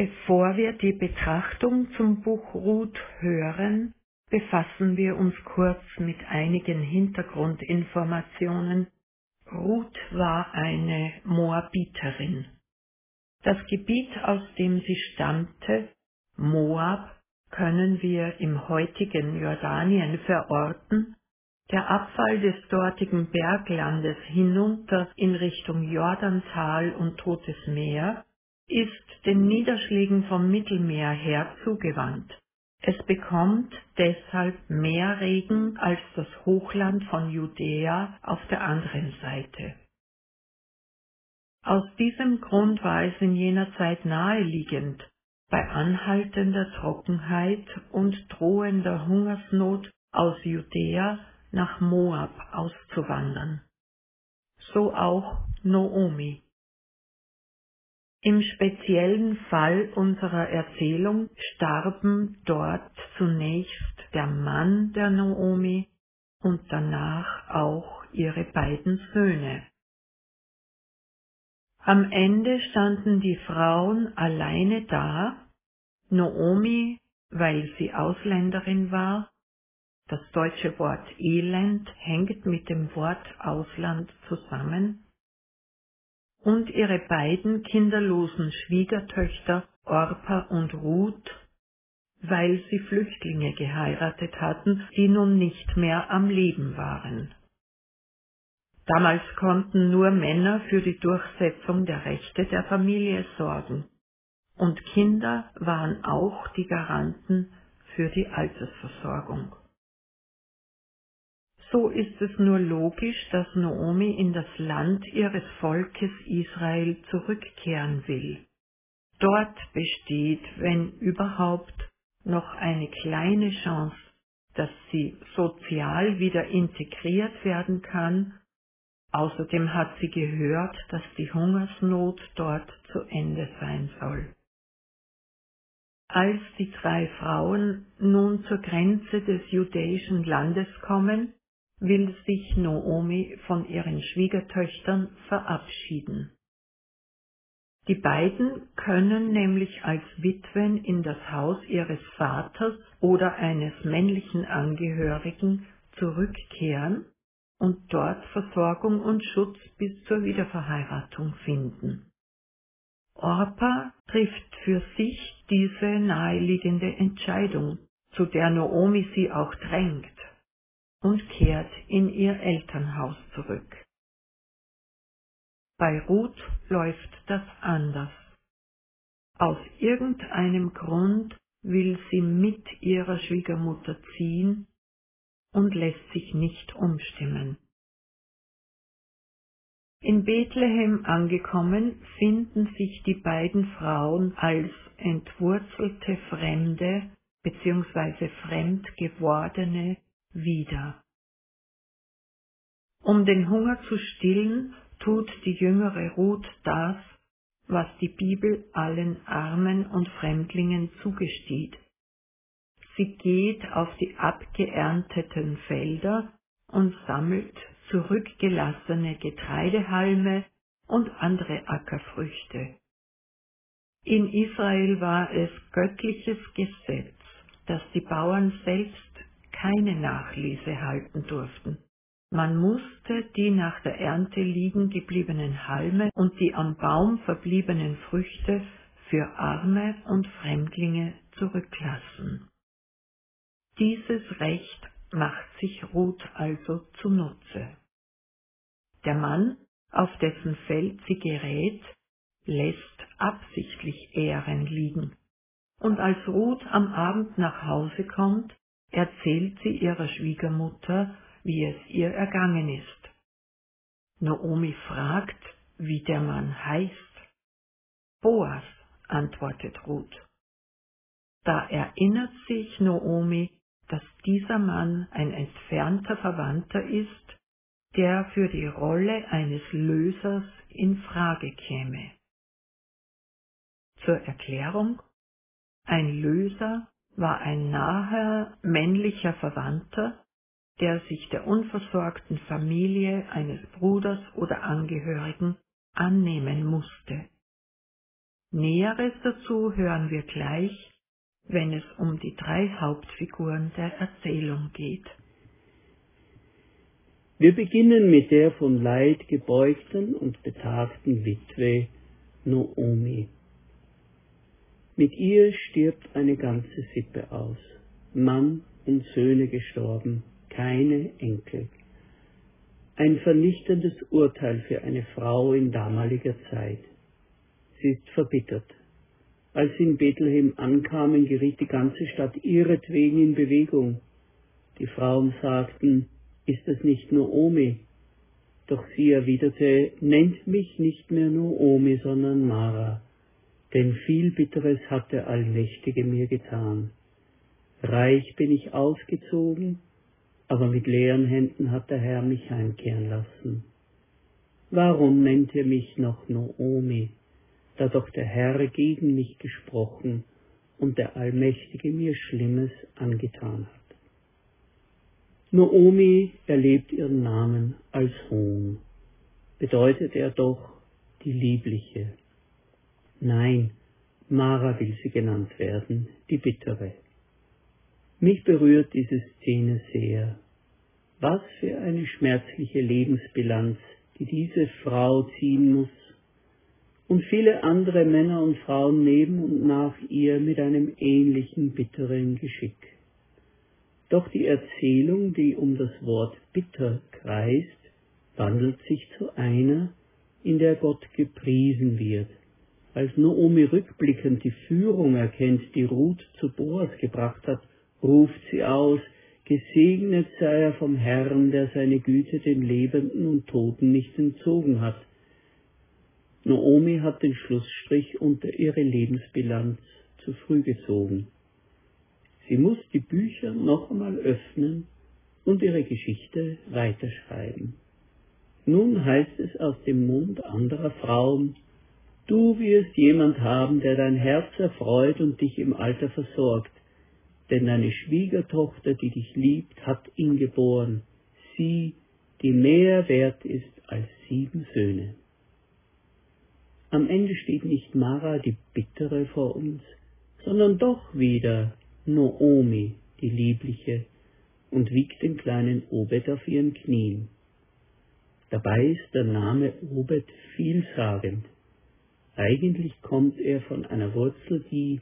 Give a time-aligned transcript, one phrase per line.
[0.00, 3.92] Bevor wir die Betrachtung zum Buch Ruth hören,
[4.30, 8.86] befassen wir uns kurz mit einigen Hintergrundinformationen.
[9.52, 12.46] Ruth war eine Moabiterin.
[13.42, 15.90] Das Gebiet, aus dem sie stammte,
[16.38, 17.20] Moab,
[17.50, 21.14] können wir im heutigen Jordanien verorten.
[21.72, 28.24] Der Abfall des dortigen Berglandes hinunter in Richtung Jordantal und Totes Meer
[28.70, 32.32] ist den Niederschlägen vom Mittelmeer her zugewandt.
[32.82, 39.74] Es bekommt deshalb mehr Regen als das Hochland von Judäa auf der anderen Seite.
[41.62, 45.06] Aus diesem Grund war es in jener Zeit naheliegend,
[45.50, 51.18] bei anhaltender Trockenheit und drohender Hungersnot aus Judäa
[51.50, 53.60] nach Moab auszuwandern.
[54.72, 56.42] So auch Noomi.
[58.22, 65.88] Im speziellen Fall unserer Erzählung starben dort zunächst der Mann der Noomi
[66.42, 69.66] und danach auch ihre beiden Söhne.
[71.82, 75.46] Am Ende standen die Frauen alleine da,
[76.10, 76.98] Noomi,
[77.30, 79.30] weil sie Ausländerin war,
[80.08, 85.06] das deutsche Wort Elend hängt mit dem Wort Ausland zusammen,
[86.42, 91.30] und ihre beiden kinderlosen Schwiegertöchter Orpa und Ruth,
[92.22, 97.34] weil sie Flüchtlinge geheiratet hatten, die nun nicht mehr am Leben waren.
[98.86, 103.84] Damals konnten nur Männer für die Durchsetzung der Rechte der Familie sorgen,
[104.56, 107.52] und Kinder waren auch die Garanten
[107.94, 109.52] für die Altersversorgung.
[111.72, 118.46] So ist es nur logisch, dass Noomi in das Land ihres Volkes Israel zurückkehren will.
[119.20, 121.74] Dort besteht, wenn überhaupt,
[122.24, 123.96] noch eine kleine Chance,
[124.54, 128.34] dass sie sozial wieder integriert werden kann
[129.12, 134.34] Außerdem hat sie gehört, dass die Hungersnot dort zu Ende sein soll.
[136.08, 141.34] Als die drei Frauen nun zur Grenze des judäischen Landes kommen,
[141.80, 146.32] will sich Noomi von ihren Schwiegertöchtern verabschieden.
[147.88, 155.66] Die beiden können nämlich als Witwen in das Haus ihres Vaters oder eines männlichen Angehörigen
[155.98, 157.06] zurückkehren
[157.58, 162.12] und dort Versorgung und Schutz bis zur Wiederverheiratung finden.
[163.14, 167.78] Orpa trifft für sich diese naheliegende Entscheidung,
[168.12, 170.06] zu der Noomi sie auch drängt,
[171.02, 173.76] und kehrt in ihr Elternhaus zurück.
[175.78, 176.38] Bei Ruth
[176.68, 178.12] läuft das anders.
[179.38, 184.66] Aus irgendeinem Grund will sie mit ihrer Schwiegermutter ziehen
[185.52, 187.56] und lässt sich nicht umstimmen.
[190.02, 197.10] In Bethlehem angekommen, finden sich die beiden Frauen als entwurzelte Fremde
[197.42, 198.28] bzw.
[198.46, 199.96] Fremdgewordene
[200.32, 201.02] wieder.
[203.02, 206.96] Um den Hunger zu stillen, tut die jüngere Ruth das,
[207.66, 211.78] was die Bibel allen Armen und Fremdlingen zugesteht,
[213.00, 216.32] Sie geht auf die abgeernteten Felder
[216.66, 217.56] und sammelt
[217.90, 220.44] zurückgelassene Getreidehalme
[220.86, 222.76] und andere Ackerfrüchte.
[224.04, 227.18] In Israel war es göttliches Gesetz,
[227.66, 229.09] dass die Bauern selbst
[229.60, 231.78] keine Nachlese halten durften.
[232.30, 238.64] Man musste die nach der Ernte liegen gebliebenen Halme und die am Baum verbliebenen Früchte
[239.08, 242.48] für Arme und Fremdlinge zurücklassen.
[243.78, 247.76] Dieses Recht macht sich Ruth also zunutze.
[249.04, 249.56] Der Mann,
[249.90, 251.82] auf dessen Feld sie gerät,
[252.44, 255.16] lässt absichtlich Ehren liegen.
[255.80, 258.54] Und als Ruth am Abend nach Hause kommt,
[258.90, 263.10] erzählt sie ihrer Schwiegermutter, wie es ihr ergangen ist.
[264.20, 265.42] Noomi fragt,
[265.78, 266.94] wie der Mann heißt.
[268.20, 268.64] Boas,
[269.08, 270.26] antwortet Ruth.
[271.44, 273.50] Da erinnert sich Noomi
[273.90, 277.36] dass dieser Mann ein entfernter Verwandter ist,
[277.96, 282.12] der für die Rolle eines Lösers in Frage käme.
[284.04, 285.02] Zur Erklärung
[285.84, 286.86] Ein Löser
[287.20, 290.24] war ein naher männlicher Verwandter,
[290.80, 295.56] der sich der unversorgten Familie eines Bruders oder Angehörigen
[295.94, 297.26] annehmen musste.
[298.50, 300.90] Näheres dazu hören wir gleich,
[301.44, 305.06] wenn es um die drei Hauptfiguren der Erzählung geht.
[307.38, 311.88] Wir beginnen mit der von Leid gebeugten und betagten Witwe
[312.44, 313.28] Noomi.
[315.00, 317.56] Mit ihr stirbt eine ganze Sippe aus.
[318.12, 321.68] Mann und Söhne gestorben, keine Enkel.
[322.96, 326.80] Ein vernichtendes Urteil für eine Frau in damaliger Zeit.
[327.80, 328.70] Sie ist verbittert.
[329.54, 334.02] Als sie in Bethlehem ankamen, geriet die ganze Stadt ihretwegen in Bewegung.
[334.78, 336.10] Die Frauen sagten,
[336.44, 337.76] ist es nicht Noomi?
[338.66, 343.00] Doch sie erwiderte, nennt mich nicht mehr Noomi, sondern Mara,
[343.74, 346.90] denn viel Bitteres hat der Allmächtige mir getan.
[347.82, 349.78] Reich bin ich ausgezogen,
[350.48, 353.64] aber mit leeren Händen hat der Herr mich heimkehren lassen.
[354.70, 357.10] Warum nennt ihr mich noch Noomi,
[357.76, 360.24] da doch der Herr gegen mich gesprochen
[360.78, 363.80] und der Allmächtige mir Schlimmes angetan hat?
[365.52, 368.78] Noomi erlebt ihren Namen als Hohn.
[369.58, 370.74] Bedeutet er doch
[371.24, 372.12] die Liebliche.
[373.20, 373.72] Nein,
[374.30, 376.92] Mara will sie genannt werden, die Bittere.
[378.18, 380.38] Mich berührt diese Szene sehr.
[381.20, 383.76] Was für eine schmerzliche Lebensbilanz,
[384.18, 385.88] die diese Frau ziehen muss,
[387.08, 392.76] und viele andere Männer und Frauen neben und nach ihr mit einem ähnlichen bitteren Geschick.
[394.10, 397.68] Doch die Erzählung, die um das Wort bitter kreist,
[398.36, 399.92] wandelt sich zu einer,
[400.44, 402.30] in der Gott gepriesen wird.
[402.94, 407.62] Als Noomi rückblickend die Führung erkennt, die Ruth zu Boas gebracht hat,
[408.02, 409.00] ruft sie aus,
[409.50, 415.04] Gesegnet sei er vom Herrn, der seine Güte den Lebenden und Toten nicht entzogen hat.
[416.44, 419.80] Noomi hat den Schlussstrich unter ihre Lebensbilanz
[420.24, 421.26] zu früh gezogen.
[422.48, 424.86] Sie muss die Bücher noch einmal öffnen
[425.44, 427.74] und ihre Geschichte weiterschreiben.
[428.66, 431.56] Nun heißt es aus dem Mund anderer Frauen,
[432.26, 436.72] du wirst jemand haben, der dein Herz erfreut und dich im Alter versorgt,
[437.50, 441.02] denn deine Schwiegertochter, die dich liebt, hat ihn geboren,
[441.56, 441.94] sie,
[442.42, 445.14] die mehr wert ist als sieben Söhne.
[446.90, 449.82] Am Ende steht nicht Mara die Bittere vor uns,
[450.44, 451.74] sondern doch wieder
[452.06, 454.06] Noomi, die Liebliche,
[454.70, 457.28] und wiegt den kleinen Obed auf ihren Knien.
[458.50, 460.24] Dabei ist der Name Obed
[460.56, 461.44] vielsagend.
[462.40, 465.00] Eigentlich kommt er von einer Wurzel, die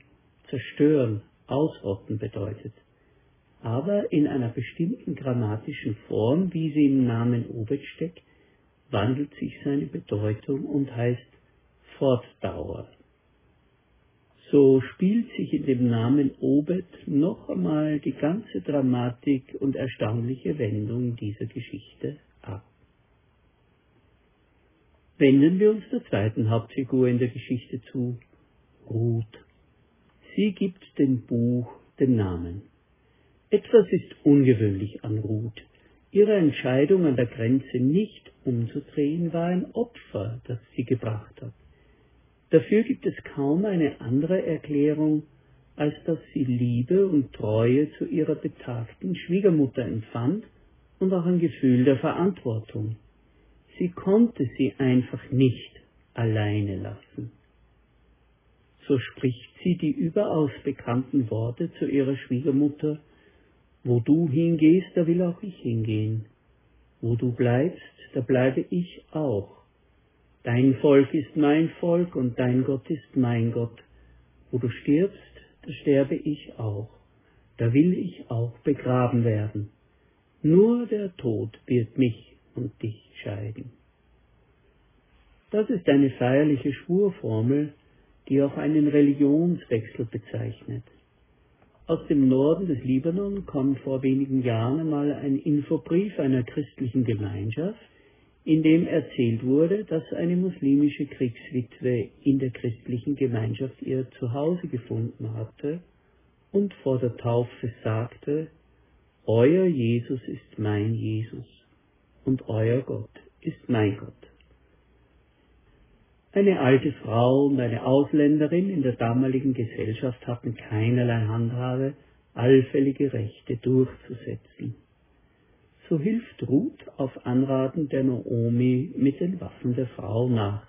[0.50, 2.72] zerstören, ausrotten bedeutet.
[3.62, 8.22] Aber in einer bestimmten grammatischen Form, wie sie im Namen Obed steckt,
[8.90, 11.26] wandelt sich seine Bedeutung und heißt
[11.98, 12.88] Fortdauer
[14.50, 21.16] so spielt sich in dem Namen Obed noch einmal die ganze Dramatik und erstaunliche Wendung
[21.16, 22.64] dieser Geschichte ab.
[25.18, 28.20] Wenden wir uns der zweiten Hauptfigur in der Geschichte zu,
[28.88, 29.44] Ruth.
[30.36, 31.66] Sie gibt dem Buch
[31.98, 32.62] den Namen.
[33.50, 35.60] Etwas ist ungewöhnlich an Ruth.
[36.12, 41.54] Ihre Entscheidung an der Grenze nicht umzudrehen war ein Opfer, das sie gebracht hat.
[42.50, 45.24] Dafür gibt es kaum eine andere Erklärung,
[45.74, 50.44] als dass sie Liebe und Treue zu ihrer betagten Schwiegermutter empfand
[51.00, 52.94] und auch ein Gefühl der Verantwortung.
[53.78, 55.80] Sie konnte sie einfach nicht
[56.14, 57.30] alleine lassen.
[58.88, 62.98] So spricht sie die überaus bekannten Worte zu ihrer Schwiegermutter,
[63.84, 66.26] wo du hingehst, da will auch ich hingehen.
[67.00, 67.82] Wo du bleibst,
[68.14, 69.62] da bleibe ich auch.
[70.42, 73.78] Dein Volk ist mein Volk und dein Gott ist mein Gott.
[74.50, 75.18] Wo du stirbst,
[75.62, 76.88] da sterbe ich auch.
[77.58, 79.70] Da will ich auch begraben werden.
[80.42, 83.70] Nur der Tod wird mich und dich scheiden.
[85.50, 87.72] Das ist eine feierliche Schwurformel,
[88.28, 90.82] die auch einen Religionswechsel bezeichnet.
[91.86, 97.80] Aus dem Norden des Libanon kommt vor wenigen Jahren einmal ein Infobrief einer christlichen Gemeinschaft,
[98.44, 105.32] in dem erzählt wurde, dass eine muslimische Kriegswitwe in der christlichen Gemeinschaft ihr Zuhause gefunden
[105.34, 105.80] hatte
[106.52, 108.48] und vor der Taufe sagte,
[109.24, 111.57] Euer Jesus ist mein Jesus
[112.28, 114.12] und euer Gott ist mein Gott.
[116.32, 121.94] Eine alte Frau und eine Ausländerin in der damaligen Gesellschaft hatten keinerlei Handhabe,
[122.34, 124.76] allfällige Rechte durchzusetzen
[125.88, 130.66] so hilft Ruth auf Anraten der Noomi mit den Waffen der Frau nach.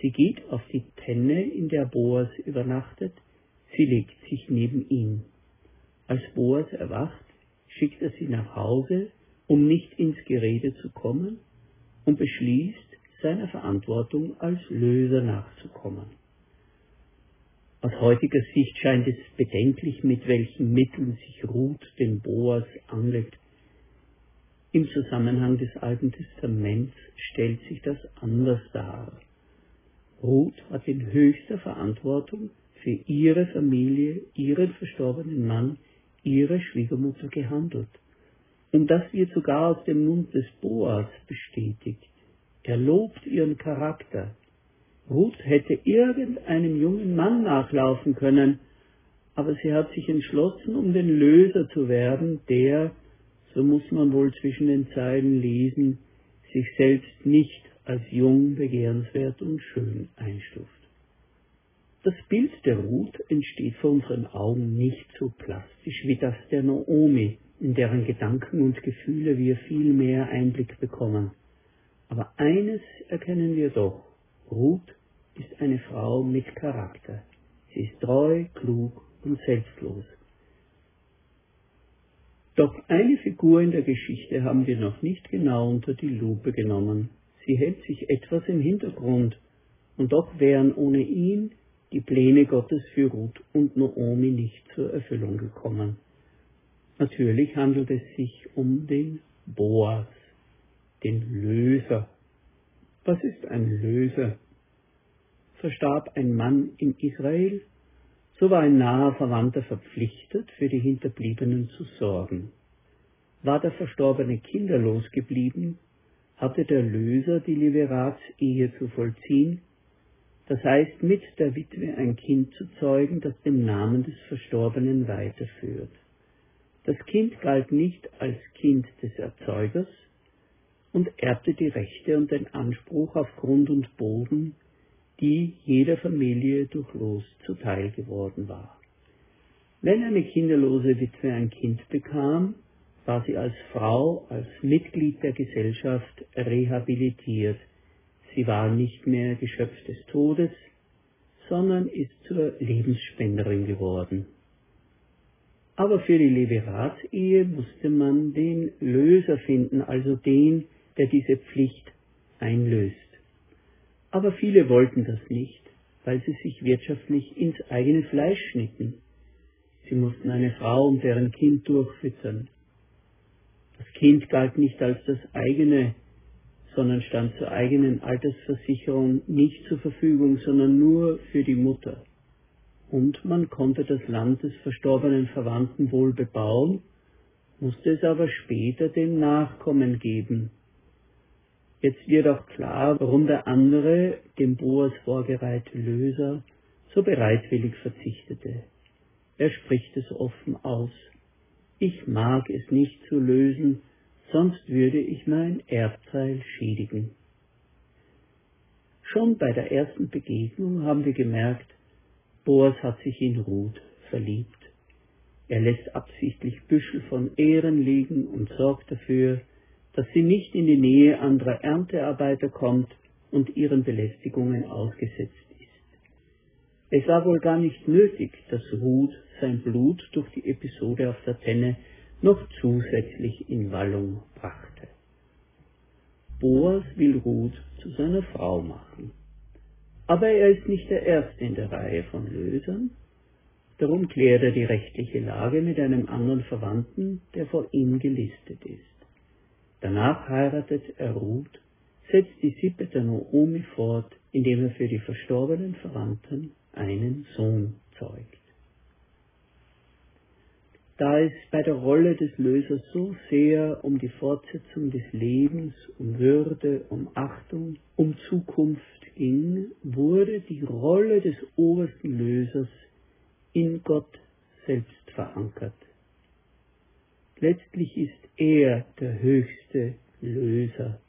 [0.00, 3.14] Sie geht auf die Tenne, in der Boas übernachtet,
[3.76, 5.24] sie legt sich neben ihn.
[6.06, 7.24] Als Boas erwacht,
[7.68, 9.10] schickt er sie nach Hause,
[9.46, 11.38] um nicht ins Gerede zu kommen,
[12.04, 12.78] und beschließt,
[13.22, 16.06] seiner Verantwortung als Löser nachzukommen.
[17.80, 23.36] Aus heutiger Sicht scheint es bedenklich, mit welchen Mitteln sich Ruth den Boas angelt.
[24.72, 29.20] Im Zusammenhang des Alten Testaments stellt sich das anders dar.
[30.22, 32.50] Ruth hat in höchster Verantwortung
[32.82, 35.78] für ihre Familie, ihren verstorbenen Mann,
[36.22, 37.88] ihre Schwiegermutter gehandelt.
[38.72, 42.08] Und das wird sogar aus dem Mund des Boas bestätigt.
[42.62, 44.34] Er lobt ihren Charakter.
[45.10, 48.60] Ruth hätte irgendeinem jungen Mann nachlaufen können,
[49.34, 52.92] aber sie hat sich entschlossen, um den Löser zu werden, der,
[53.54, 55.98] so muss man wohl zwischen den Zeilen lesen,
[56.52, 60.70] sich selbst nicht als jung, begehrenswert und schön einstuft.
[62.04, 67.38] Das Bild der Ruth entsteht vor unseren Augen nicht so plastisch wie das der Naomi,
[67.62, 71.30] in deren Gedanken und Gefühle wir viel mehr Einblick bekommen.
[72.08, 74.02] Aber eines erkennen wir doch,
[74.50, 74.96] Ruth
[75.36, 77.22] ist eine Frau mit Charakter.
[77.72, 80.04] Sie ist treu, klug und selbstlos.
[82.56, 87.10] Doch eine Figur in der Geschichte haben wir noch nicht genau unter die Lupe genommen.
[87.46, 89.38] Sie hält sich etwas im Hintergrund,
[89.96, 91.52] und doch wären ohne ihn
[91.92, 95.98] die Pläne Gottes für Ruth und Noomi nicht zur Erfüllung gekommen.
[97.02, 100.06] Natürlich handelt es sich um den Boas,
[101.02, 102.08] den Löser.
[103.04, 104.38] Was ist ein Löser?
[105.54, 107.62] Verstarb ein Mann in Israel,
[108.38, 112.52] so war ein naher Verwandter verpflichtet, für die Hinterbliebenen zu sorgen.
[113.42, 115.78] War der Verstorbene kinderlos geblieben,
[116.36, 119.60] hatte der Löser die Liberatsehe zu vollziehen
[120.46, 126.01] das heißt mit der Witwe ein Kind zu zeugen, das den Namen des Verstorbenen weiterführt.
[126.84, 129.86] Das Kind galt nicht als Kind des Erzeugers
[130.92, 134.54] und erbte die Rechte und den Anspruch auf Grund und Boden,
[135.20, 138.80] die jeder Familie durch Los zuteil geworden war.
[139.80, 142.54] Wenn eine kinderlose Witwe ein Kind bekam,
[143.04, 147.58] war sie als Frau, als Mitglied der Gesellschaft rehabilitiert,
[148.34, 150.50] Sie war nicht mehr Geschöpf des Todes,
[151.48, 154.26] sondern ist zur Lebensspenderin geworden.
[155.76, 160.64] Aber für die Leveratsehe musste man den Löser finden, also den,
[160.98, 161.92] der diese Pflicht
[162.38, 162.96] einlöst.
[164.10, 165.62] Aber viele wollten das nicht,
[166.04, 168.94] weil sie sich wirtschaftlich ins eigene Fleisch schnitten.
[169.88, 172.48] Sie mussten eine Frau und deren Kind durchfüttern.
[173.78, 175.94] Das Kind galt nicht als das eigene,
[176.76, 182.04] sondern stand zur eigenen Altersversicherung nicht zur Verfügung, sondern nur für die Mutter.
[182.92, 186.82] Und man konnte das Land des verstorbenen Verwandten wohl bebauen,
[187.58, 190.50] musste es aber später dem Nachkommen geben.
[191.80, 196.44] Jetzt wird auch klar, warum der andere, dem Boas vorgereihte Löser,
[196.94, 198.64] so bereitwillig verzichtete.
[199.38, 200.92] Er spricht es offen aus.
[201.78, 203.80] Ich mag es nicht zu lösen,
[204.32, 207.12] sonst würde ich mein Erbteil schädigen.
[209.00, 211.72] Schon bei der ersten Begegnung haben wir gemerkt,
[212.44, 213.80] Boas hat sich in Ruth
[214.10, 214.58] verliebt.
[215.48, 219.40] Er lässt absichtlich Büschel von Ehren liegen und sorgt dafür,
[219.94, 222.88] dass sie nicht in die Nähe anderer Erntearbeiter kommt
[223.30, 225.68] und ihren Belästigungen ausgesetzt ist.
[226.90, 231.38] Es war wohl gar nicht nötig, dass Ruth sein Blut durch die Episode auf der
[231.40, 231.76] Tenne
[232.22, 234.88] noch zusätzlich in Wallung brachte.
[236.40, 239.12] Boas will Ruth zu seiner Frau machen.
[240.12, 242.90] Aber er ist nicht der Erste in der Reihe von Lösern.
[243.78, 248.98] Darum klärt er die rechtliche Lage mit einem anderen Verwandten, der vor ihm gelistet ist.
[249.80, 251.58] Danach heiratet er Ruth,
[252.10, 258.42] setzt die Sippe der Noomi fort, indem er für die verstorbenen Verwandten einen Sohn zeugt
[261.02, 266.16] da es bei der Rolle des Lösers so sehr um die Fortsetzung des Lebens, um
[266.20, 272.68] Würde, um Achtung, um Zukunft ging, wurde die Rolle des obersten Lösers
[273.52, 274.18] in Gott
[274.66, 275.74] selbst verankert.
[277.38, 281.00] Letztlich ist er der höchste Löser.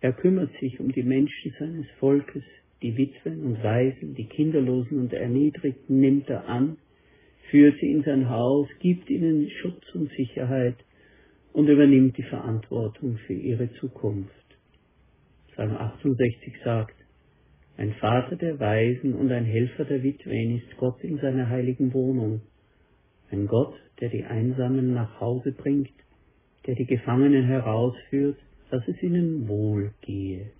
[0.00, 2.44] Er kümmert sich um die Menschen seines Volkes,
[2.82, 6.76] die Witwen und Waisen, die Kinderlosen und Erniedrigten nimmt er an,
[7.50, 10.76] führt sie in sein Haus, gibt ihnen Schutz und Sicherheit
[11.52, 14.45] und übernimmt die Verantwortung für ihre Zukunft.
[15.56, 16.94] Psalm 68 sagt,
[17.78, 22.42] Ein Vater der Weisen und ein Helfer der Witwen ist Gott in seiner heiligen Wohnung.
[23.30, 25.94] Ein Gott, der die Einsamen nach Hause bringt,
[26.66, 28.36] der die Gefangenen herausführt,
[28.70, 30.50] dass es ihnen wohl gehe.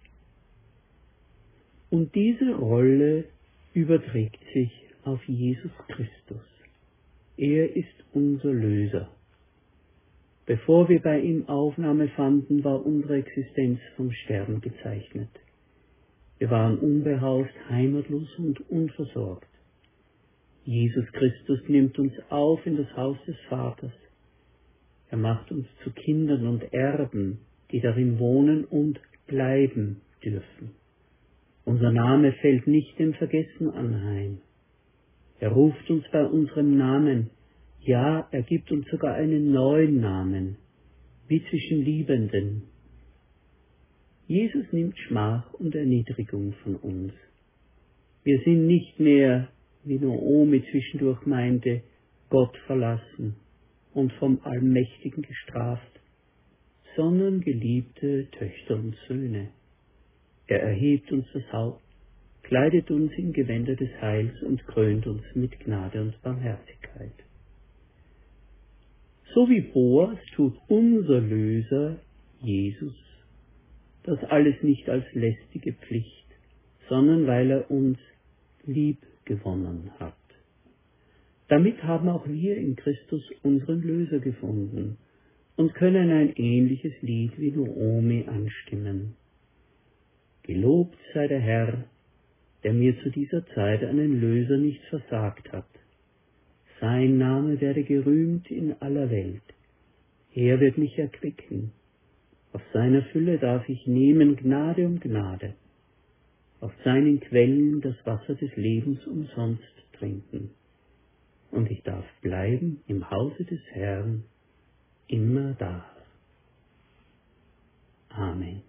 [1.91, 3.25] Und diese Rolle
[3.75, 4.73] überträgt sich
[5.05, 6.41] auf Jesus Christus.
[7.37, 9.11] Er ist unser Löser.
[10.47, 15.29] Bevor wir bei ihm Aufnahme fanden, war unsere Existenz vom Sterben gezeichnet.
[16.39, 19.49] Wir waren unbehaust, heimatlos und unversorgt.
[20.65, 23.93] Jesus Christus nimmt uns auf in das Haus des Vaters.
[25.09, 27.39] Er macht uns zu Kindern und Erben,
[27.73, 30.73] die darin wohnen und bleiben dürfen.
[31.65, 34.39] Unser Name fällt nicht dem Vergessen anheim.
[35.41, 37.31] Er ruft uns bei unserem Namen,
[37.87, 40.57] ja, er gibt uns sogar einen neuen Namen,
[41.29, 42.63] wie zwischen Liebenden.
[44.27, 47.13] Jesus nimmt Schmach und Erniedrigung von uns.
[48.25, 49.49] Wir sind nicht mehr,
[49.85, 51.83] wie Noomi zwischendurch meinte,
[52.29, 53.37] Gott verlassen
[53.95, 56.01] und vom Allmächtigen gestraft,
[56.97, 59.51] sondern geliebte Töchter und Söhne.
[60.49, 61.85] Er erhebt uns das Haupt,
[62.43, 67.26] kleidet uns in Gewänder des Heils und krönt uns mit Gnade und Barmherzigkeit.
[69.37, 71.99] So wie Boas tut unser Löser,
[72.41, 72.97] Jesus,
[74.05, 76.27] das alles nicht als lästige Pflicht,
[76.89, 77.99] sondern weil er uns
[78.65, 80.17] lieb gewonnen hat.
[81.49, 84.97] Damit haben auch wir in Christus unseren Löser gefunden
[85.57, 89.17] und können ein ähnliches Lied wie Noomi anstimmen.
[90.45, 91.85] Gelobt sei der Herr,
[92.65, 95.69] der mir zu dieser Zeit einen Löser nicht versagt hat.
[96.81, 99.43] Sein Name werde gerühmt in aller Welt.
[100.35, 101.73] Er wird mich erquicken.
[102.53, 105.55] Auf seiner Fülle darf ich nehmen Gnade um Gnade.
[106.61, 109.63] Auf seinen Quellen das Wasser des Lebens umsonst
[109.99, 110.51] trinken.
[111.51, 114.25] Und ich darf bleiben im Hause des Herrn
[115.09, 115.87] immer da.
[118.11, 118.66] Amen.